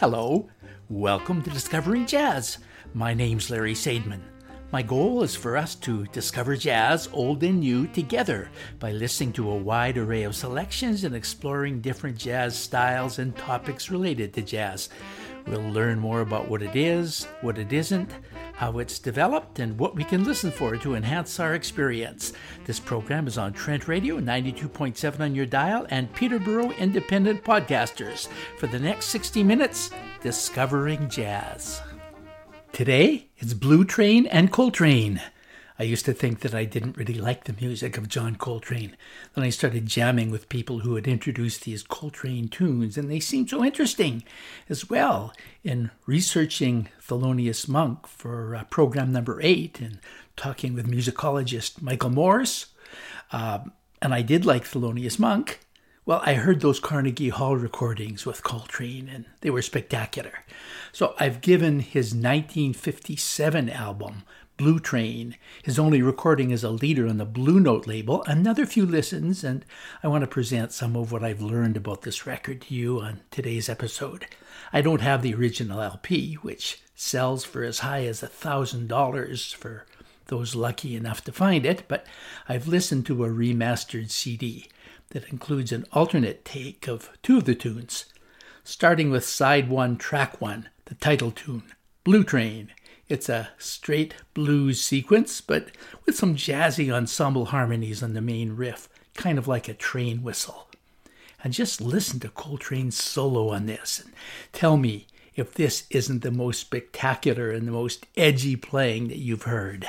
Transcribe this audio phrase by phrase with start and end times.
[0.00, 0.48] Hello,
[0.88, 2.56] welcome to Discovering Jazz.
[2.94, 4.22] My name's Larry Sadman.
[4.72, 9.50] My goal is for us to discover jazz, old and new, together by listening to
[9.50, 14.88] a wide array of selections and exploring different jazz styles and topics related to jazz.
[15.46, 18.10] We'll learn more about what it is, what it isn't,
[18.60, 22.34] how it's developed, and what we can listen for to enhance our experience.
[22.66, 28.28] This program is on Trent Radio 92.7 on your dial and Peterborough Independent Podcasters.
[28.58, 31.80] For the next 60 minutes, discovering jazz.
[32.70, 35.22] Today, it's Blue Train and Coltrane.
[35.80, 38.98] I used to think that I didn't really like the music of John Coltrane.
[39.34, 43.48] Then I started jamming with people who had introduced these Coltrane tunes, and they seemed
[43.48, 44.22] so interesting.
[44.68, 45.32] As well,
[45.64, 50.00] in researching Thelonious Monk for uh, program number eight and
[50.36, 52.66] talking with musicologist Michael Morse,
[53.32, 53.60] uh,
[54.02, 55.60] and I did like Thelonious Monk.
[56.04, 60.40] Well, I heard those Carnegie Hall recordings with Coltrane, and they were spectacular.
[60.92, 64.24] So I've given his 1957 album,
[64.60, 68.84] Blue Train, his only recording as a leader on the Blue Note label, another few
[68.84, 69.64] listens, and
[70.02, 73.20] I want to present some of what I've learned about this record to you on
[73.30, 74.26] today's episode.
[74.70, 79.86] I don't have the original LP, which sells for as high as a $1,000 for
[80.26, 82.04] those lucky enough to find it, but
[82.46, 84.68] I've listened to a remastered CD
[85.08, 88.12] that includes an alternate take of two of the tunes,
[88.62, 91.72] starting with side one, track one, the title tune,
[92.04, 92.72] Blue Train.
[93.10, 95.72] It's a straight blues sequence, but
[96.06, 100.68] with some jazzy ensemble harmonies on the main riff, kind of like a train whistle.
[101.42, 104.12] And just listen to Coltrane's solo on this and
[104.52, 109.42] tell me if this isn't the most spectacular and the most edgy playing that you've
[109.42, 109.88] heard.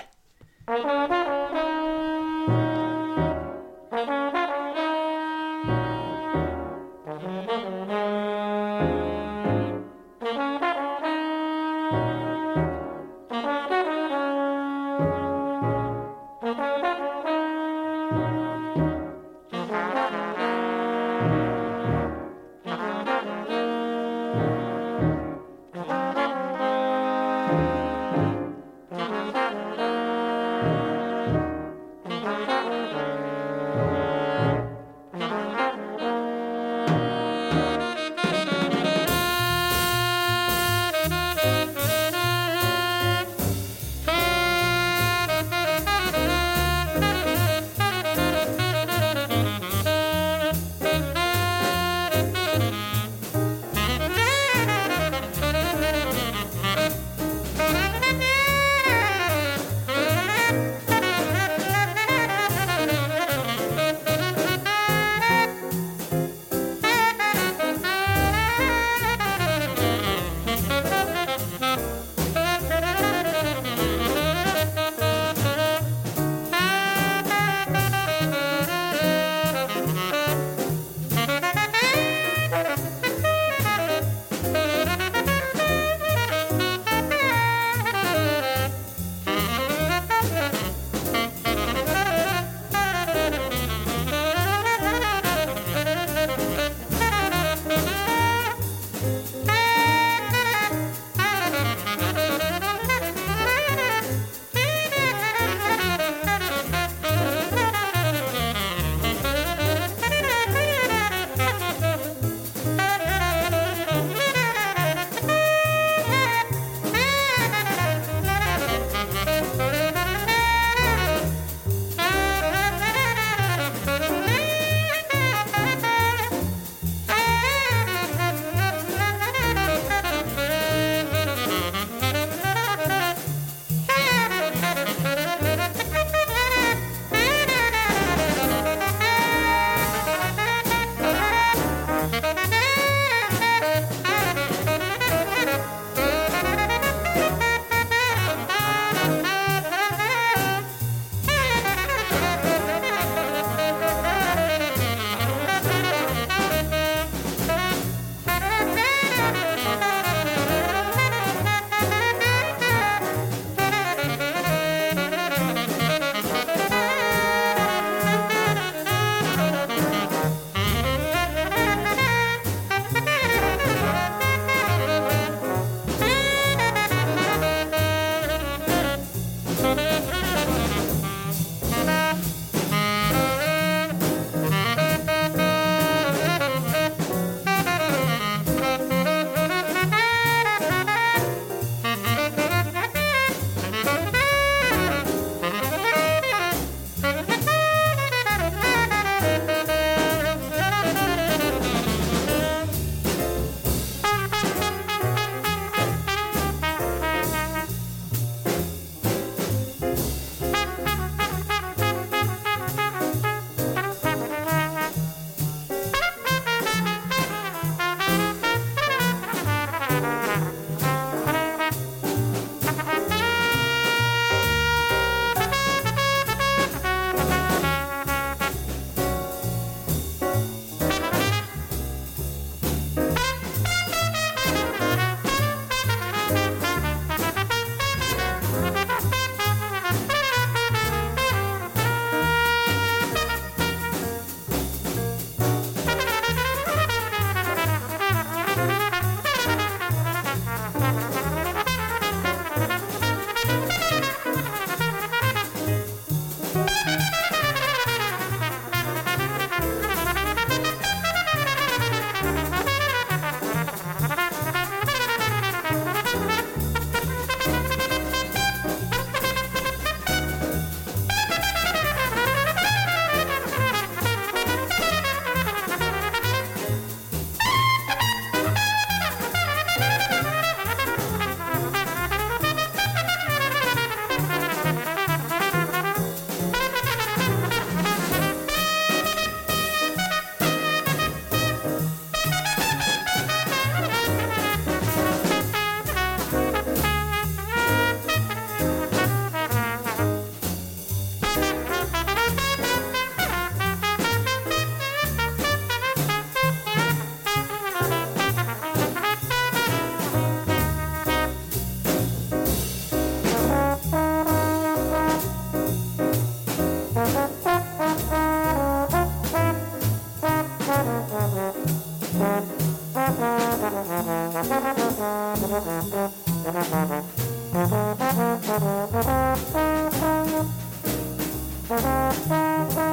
[332.41, 332.90] Bye.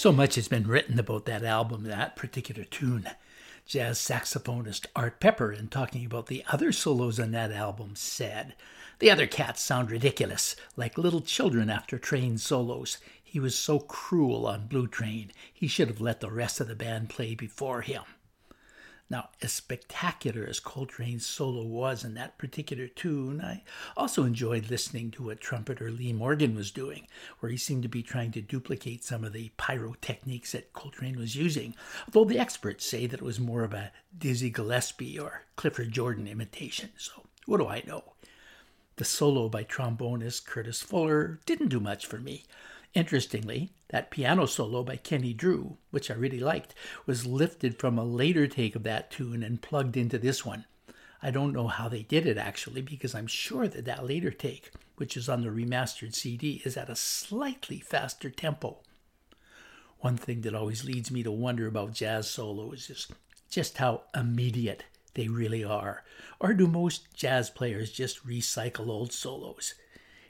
[0.00, 3.06] So much has been written about that album, that particular tune.
[3.66, 8.54] Jazz saxophonist Art Pepper, in talking about the other solos on that album, said,
[8.98, 12.96] The other cats sound ridiculous, like little children after Trane solos.
[13.22, 16.74] He was so cruel on Blue Train, he should have let the rest of the
[16.74, 18.04] band play before him.
[19.10, 23.64] Now, as spectacular as Coltrane's solo was in that particular tune, I
[23.96, 27.08] also enjoyed listening to what trumpeter Lee Morgan was doing,
[27.40, 31.34] where he seemed to be trying to duplicate some of the pyrotechnics that Coltrane was
[31.34, 31.74] using,
[32.06, 36.28] although the experts say that it was more of a Dizzy Gillespie or Clifford Jordan
[36.28, 38.04] imitation, so what do I know?
[38.94, 42.44] The solo by trombonist Curtis Fuller didn't do much for me.
[42.92, 46.74] Interestingly, that piano solo by Kenny Drew, which I really liked,
[47.06, 50.64] was lifted from a later take of that tune and plugged into this one.
[51.22, 54.72] I don't know how they did it actually, because I'm sure that that later take,
[54.96, 58.78] which is on the remastered CD, is at a slightly faster tempo.
[60.00, 63.06] One thing that always leads me to wonder about jazz solos is
[63.50, 66.04] just how immediate they really are.
[66.40, 69.74] Or do most jazz players just recycle old solos?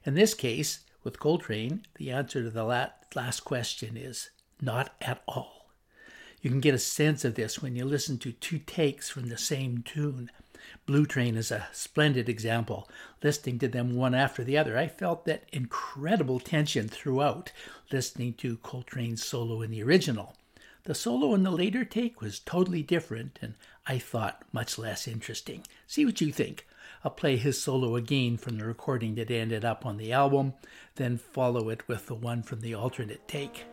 [0.04, 4.30] In this case, with Coltrane, the answer to the last question is
[4.60, 5.70] not at all.
[6.42, 9.38] You can get a sense of this when you listen to two takes from the
[9.38, 10.30] same tune.
[10.86, 12.88] Blue Train is a splendid example.
[13.22, 17.52] Listening to them one after the other, I felt that incredible tension throughout,
[17.90, 20.34] listening to Coltrane's solo in the original.
[20.84, 23.54] The solo in the later take was totally different and
[23.86, 25.64] I thought much less interesting.
[25.86, 26.66] See what you think.
[27.04, 30.54] I'll play his solo again from the recording that ended up on the album,
[30.96, 33.64] then follow it with the one from the alternate take.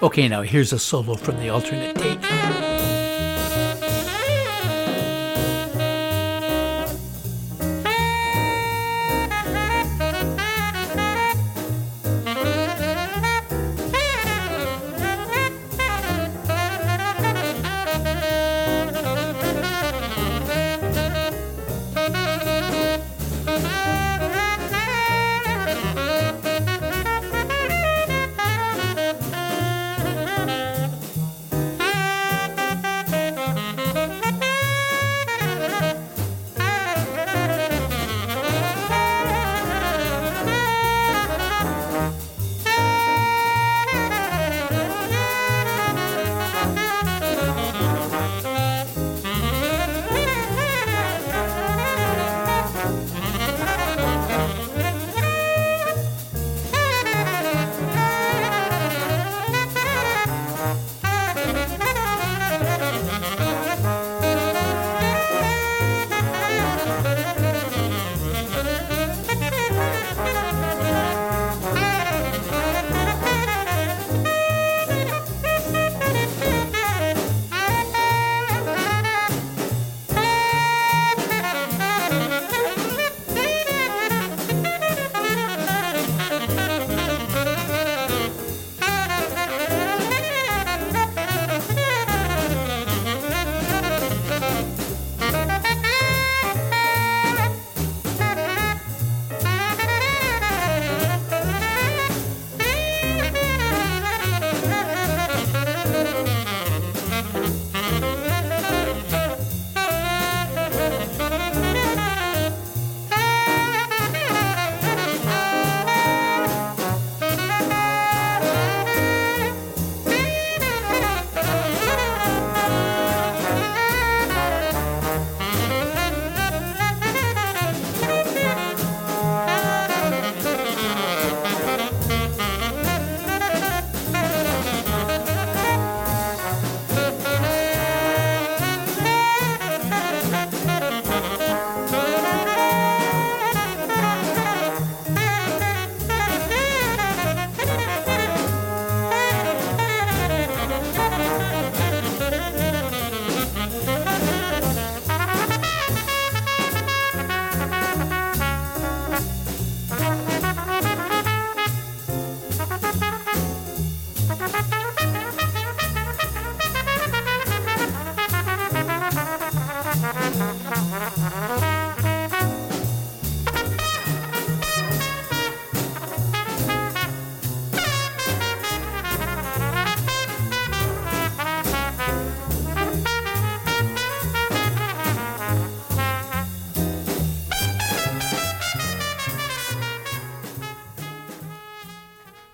[0.00, 2.77] Okay, now here's a solo from the alternate take.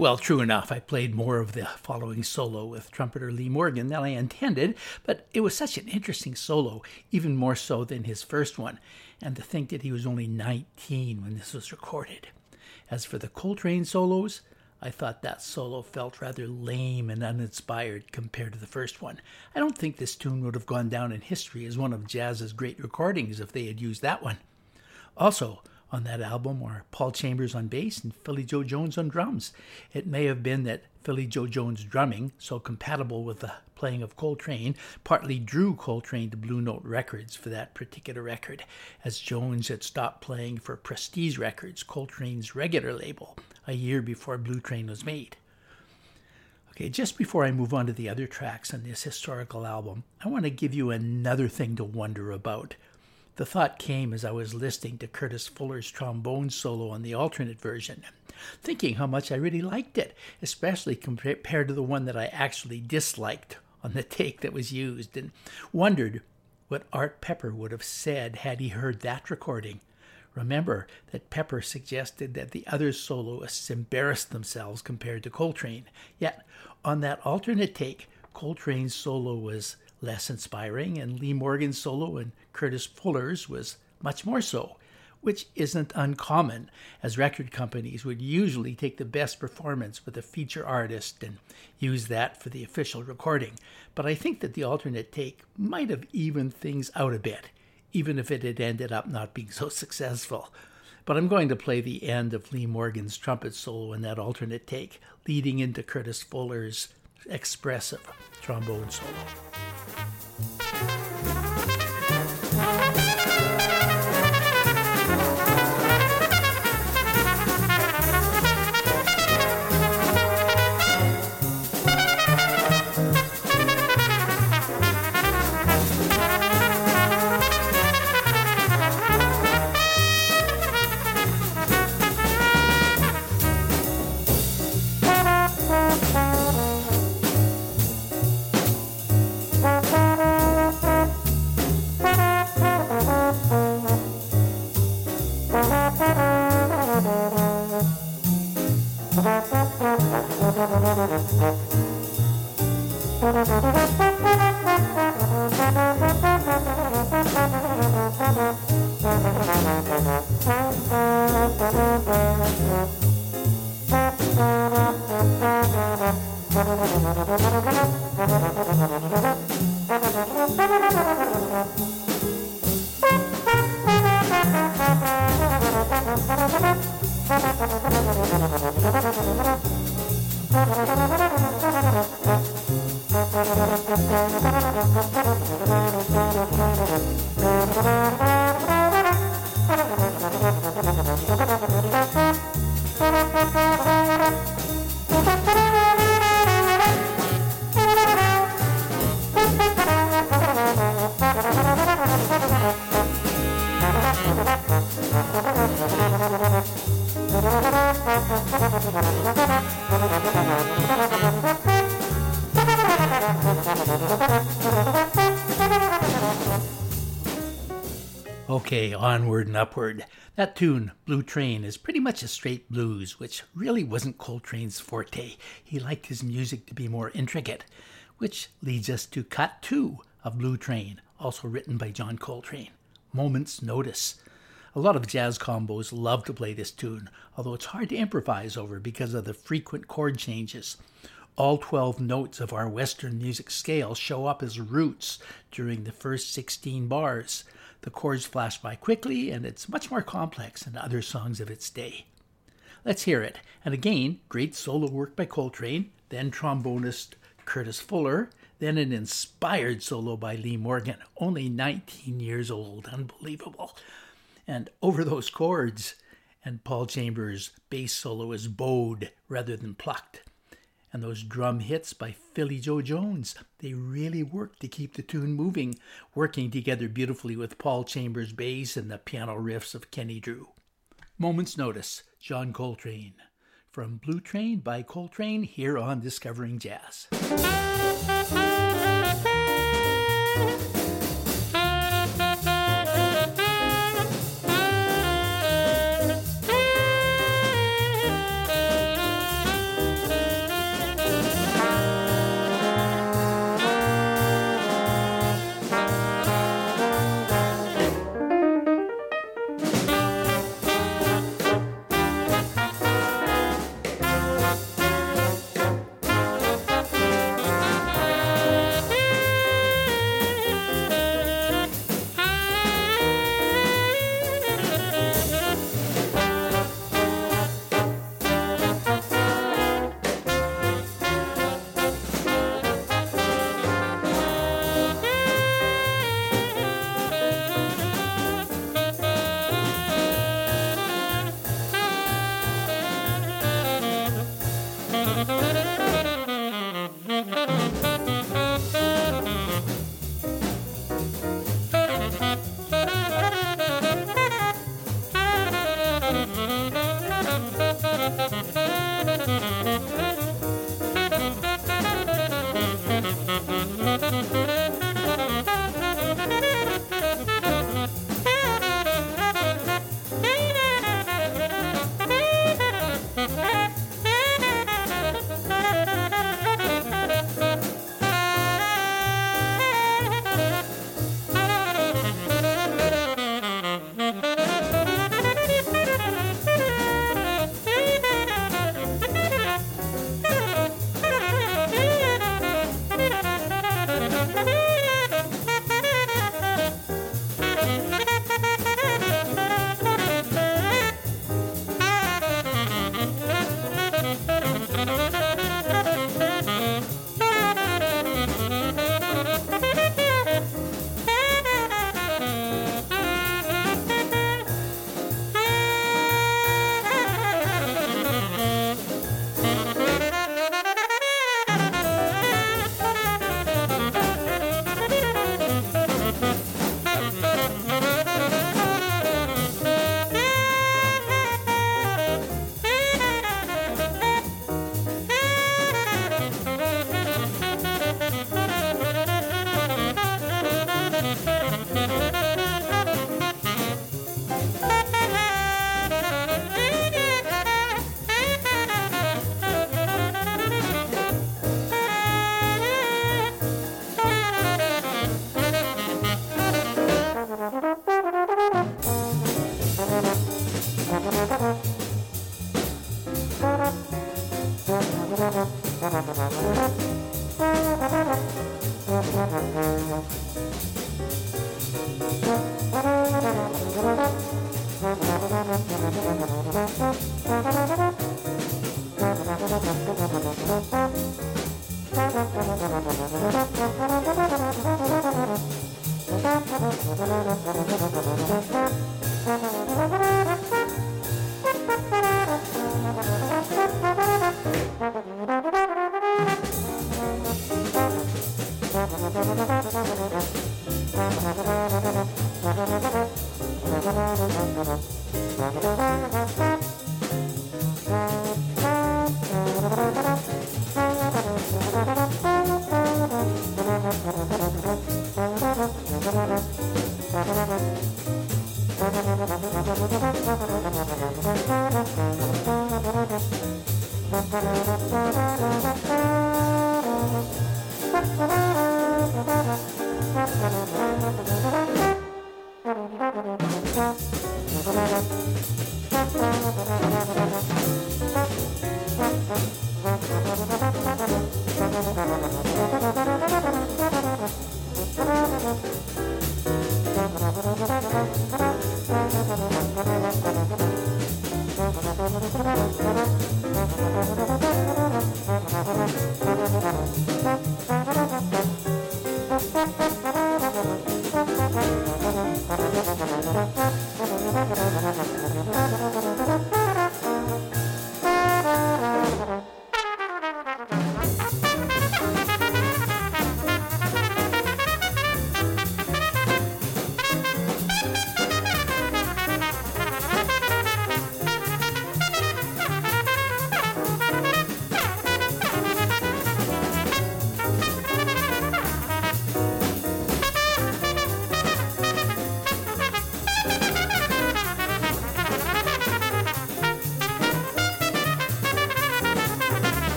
[0.00, 3.98] Well, true enough, I played more of the following solo with trumpeter Lee Morgan than
[3.98, 8.58] I intended, but it was such an interesting solo, even more so than his first
[8.58, 8.80] one,
[9.20, 12.28] and to think that he was only 19 when this was recorded.
[12.90, 14.40] As for the Coltrane solos,
[14.80, 19.20] I thought that solo felt rather lame and uninspired compared to the first one.
[19.54, 22.54] I don't think this tune would have gone down in history as one of jazz's
[22.54, 24.38] great recordings if they had used that one.
[25.14, 29.52] Also, on that album are Paul Chambers on bass and Philly Joe Jones on drums.
[29.92, 34.16] It may have been that Philly Joe Jones' drumming, so compatible with the playing of
[34.16, 38.64] Coltrane, partly drew Coltrane to Blue Note Records for that particular record,
[39.04, 44.60] as Jones had stopped playing for Prestige Records, Coltrane's regular label, a year before Blue
[44.60, 45.36] Train was made.
[46.72, 50.28] Okay, just before I move on to the other tracks on this historical album, I
[50.28, 52.76] want to give you another thing to wonder about.
[53.40, 57.58] The thought came as I was listening to Curtis Fuller's trombone solo on the alternate
[57.58, 58.04] version,
[58.60, 62.80] thinking how much I really liked it, especially compared to the one that I actually
[62.80, 65.30] disliked on the take that was used, and
[65.72, 66.20] wondered
[66.68, 69.80] what Art Pepper would have said had he heard that recording.
[70.34, 75.86] Remember that Pepper suggested that the other soloists embarrassed themselves compared to Coltrane.
[76.18, 76.46] Yet,
[76.84, 82.86] on that alternate take, Coltrane's solo was less inspiring, and Lee Morgan's solo and Curtis
[82.86, 84.76] Fuller's was much more so,
[85.20, 86.70] which isn't uncommon,
[87.02, 91.36] as record companies would usually take the best performance with a feature artist and
[91.78, 93.52] use that for the official recording.
[93.94, 97.50] But I think that the alternate take might have evened things out a bit,
[97.92, 100.52] even if it had ended up not being so successful.
[101.04, 104.66] But I'm going to play the end of Lee Morgan's trumpet solo in that alternate
[104.66, 106.88] take, leading into Curtis Fuller's
[107.28, 108.00] expressive
[108.40, 109.10] trombone solo.
[218.70, 220.04] Okay, onward and upward.
[220.36, 225.34] That tune, Blue Train, is pretty much a straight blues, which really wasn't Coltrane's forte.
[225.64, 227.64] He liked his music to be more intricate,
[228.18, 232.70] which leads us to cut two of Blue Train, also written by John Coltrane.
[233.12, 234.22] Moment's Notice.
[234.76, 238.56] A lot of jazz combos love to play this tune, although it's hard to improvise
[238.56, 240.76] over because of the frequent chord changes.
[241.34, 245.18] All 12 notes of our Western music scale show up as roots
[245.50, 247.42] during the first 16 bars.
[247.82, 251.70] The chords flash by quickly, and it's much more complex than other songs of its
[251.70, 252.04] day.
[252.84, 253.38] Let's hear it.
[253.64, 257.14] And again, great solo work by Coltrane, then trombonist
[257.44, 262.86] Curtis Fuller, then an inspired solo by Lee Morgan, only 19 years old.
[262.86, 263.76] Unbelievable.
[264.46, 265.94] And over those chords,
[266.44, 270.22] and Paul Chambers' bass solo is bowed rather than plucked
[270.92, 273.34] and those drum hits by Philly Joe Jones.
[273.58, 275.76] They really worked to keep the tune moving,
[276.14, 280.48] working together beautifully with Paul Chambers' bass and the piano riffs of Kenny Drew.
[281.18, 283.14] Moment's Notice, John Coltrane.
[283.70, 287.06] From Blue Train by Coltrane here on Discovering Jazz.
[461.10, 461.39] Mm-hmm.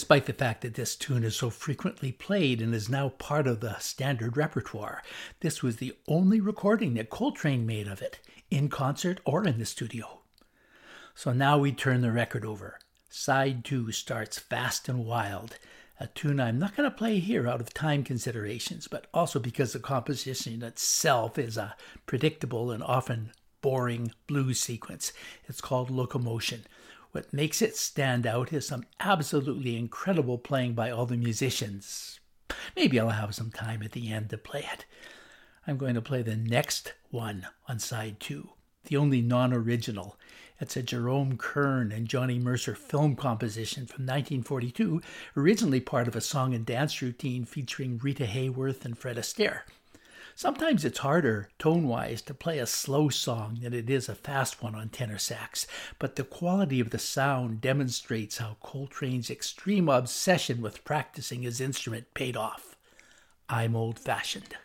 [0.00, 3.60] Despite the fact that this tune is so frequently played and is now part of
[3.60, 5.02] the standard repertoire.
[5.40, 8.18] This was the only recording that Coltrane made of it,
[8.50, 10.20] in concert or in the studio.
[11.14, 12.78] So now we turn the record over.
[13.10, 15.58] Side 2 starts fast and wild,
[16.00, 19.74] a tune I'm not going to play here out of time considerations, but also because
[19.74, 21.76] the composition itself is a
[22.06, 25.12] predictable and often boring blues sequence.
[25.46, 26.64] It's called Locomotion.
[27.12, 32.20] What makes it stand out is some absolutely incredible playing by all the musicians.
[32.76, 34.84] Maybe I'll have some time at the end to play it.
[35.66, 38.50] I'm going to play the next one on side two,
[38.84, 40.16] the only non original.
[40.60, 45.00] It's a Jerome Kern and Johnny Mercer film composition from 1942,
[45.36, 49.62] originally part of a song and dance routine featuring Rita Hayworth and Fred Astaire.
[50.40, 54.62] Sometimes it's harder, tone wise, to play a slow song than it is a fast
[54.62, 55.66] one on tenor sax,
[55.98, 62.14] but the quality of the sound demonstrates how Coltrane's extreme obsession with practicing his instrument
[62.14, 62.74] paid off.
[63.50, 64.56] I'm old fashioned.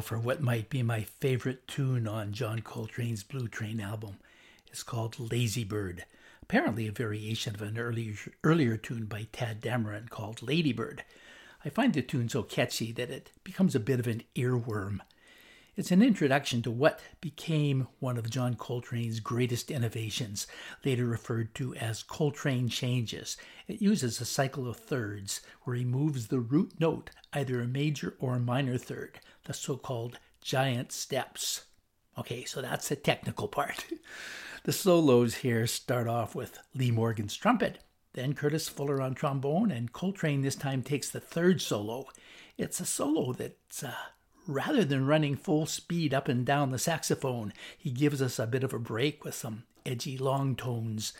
[0.00, 4.16] For what might be my favorite tune on John Coltrane's Blue Train album.
[4.68, 6.06] It's called Lazy Bird,
[6.40, 11.04] apparently a variation of an earlier, earlier tune by Tadd Dameron called Ladybird.
[11.64, 15.00] I find the tune so catchy that it becomes a bit of an earworm.
[15.76, 20.46] It's an introduction to what became one of John Coltrane's greatest innovations,
[20.84, 23.36] later referred to as Coltrane Changes.
[23.68, 28.14] It uses a cycle of thirds where he moves the root note, either a major
[28.18, 31.64] or a minor third, the so called giant steps.
[32.18, 33.84] Okay, so that's the technical part.
[34.64, 37.78] the solos here start off with Lee Morgan's trumpet,
[38.12, 42.06] then Curtis Fuller on trombone, and Coltrane this time takes the third solo.
[42.58, 43.94] It's a solo that's uh,
[44.46, 48.64] rather than running full speed up and down the saxophone, he gives us a bit
[48.64, 51.12] of a break with some edgy long tones.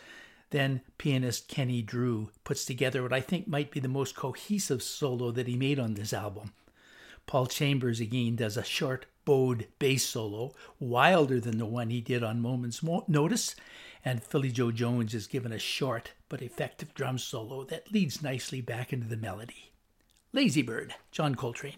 [0.51, 5.31] Then pianist Kenny Drew puts together what I think might be the most cohesive solo
[5.31, 6.53] that he made on this album.
[7.25, 12.23] Paul Chambers again does a short bowed bass solo, wilder than the one he did
[12.23, 13.55] on Moment's Notice,
[14.03, 18.61] and Philly Joe Jones is given a short but effective drum solo that leads nicely
[18.61, 19.71] back into the melody.
[20.33, 21.77] Lazy Bird, John Coltrane.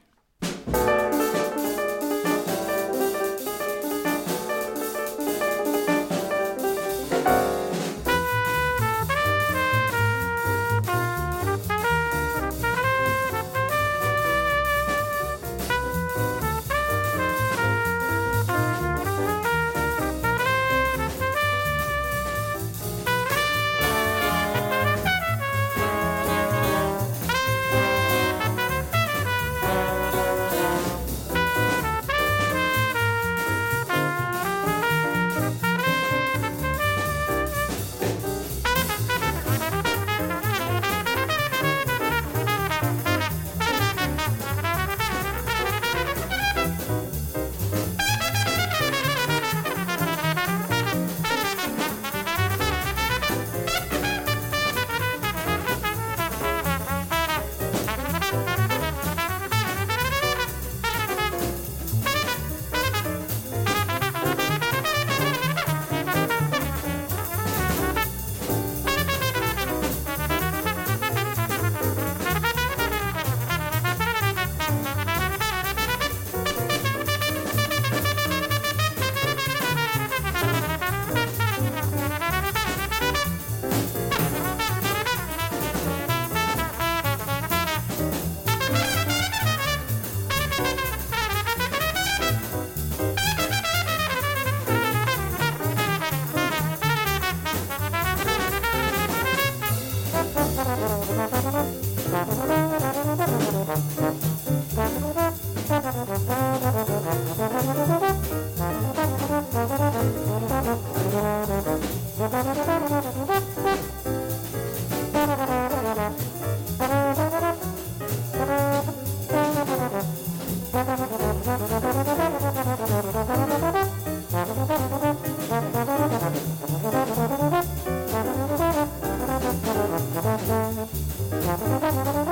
[131.78, 132.25] Thank you.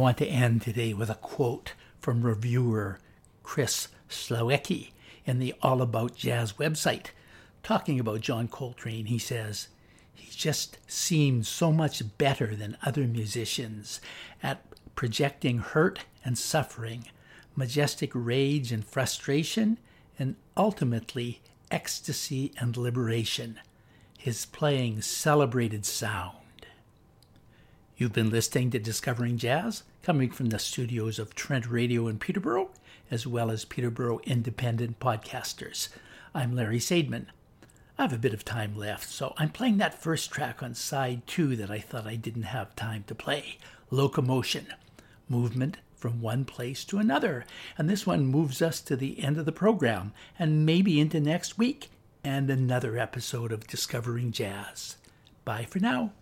[0.00, 2.98] Want to end today with a quote from reviewer
[3.42, 4.92] Chris Slawecki
[5.26, 7.08] in the All About Jazz website.
[7.62, 9.68] Talking about John Coltrane, he says,
[10.14, 14.00] He just seemed so much better than other musicians
[14.42, 17.04] at projecting hurt and suffering,
[17.54, 19.78] majestic rage and frustration,
[20.18, 23.60] and ultimately ecstasy and liberation.
[24.16, 26.39] His playing celebrated sound.
[28.00, 32.70] You've been listening to Discovering Jazz, coming from the studios of Trent Radio in Peterborough,
[33.10, 35.90] as well as Peterborough Independent Podcasters.
[36.34, 37.26] I'm Larry Sadman.
[37.98, 41.26] I have a bit of time left, so I'm playing that first track on side
[41.26, 43.58] two that I thought I didn't have time to play
[43.90, 44.68] Locomotion,
[45.28, 47.44] movement from one place to another.
[47.76, 51.58] And this one moves us to the end of the program and maybe into next
[51.58, 51.90] week
[52.24, 54.96] and another episode of Discovering Jazz.
[55.44, 56.12] Bye for now.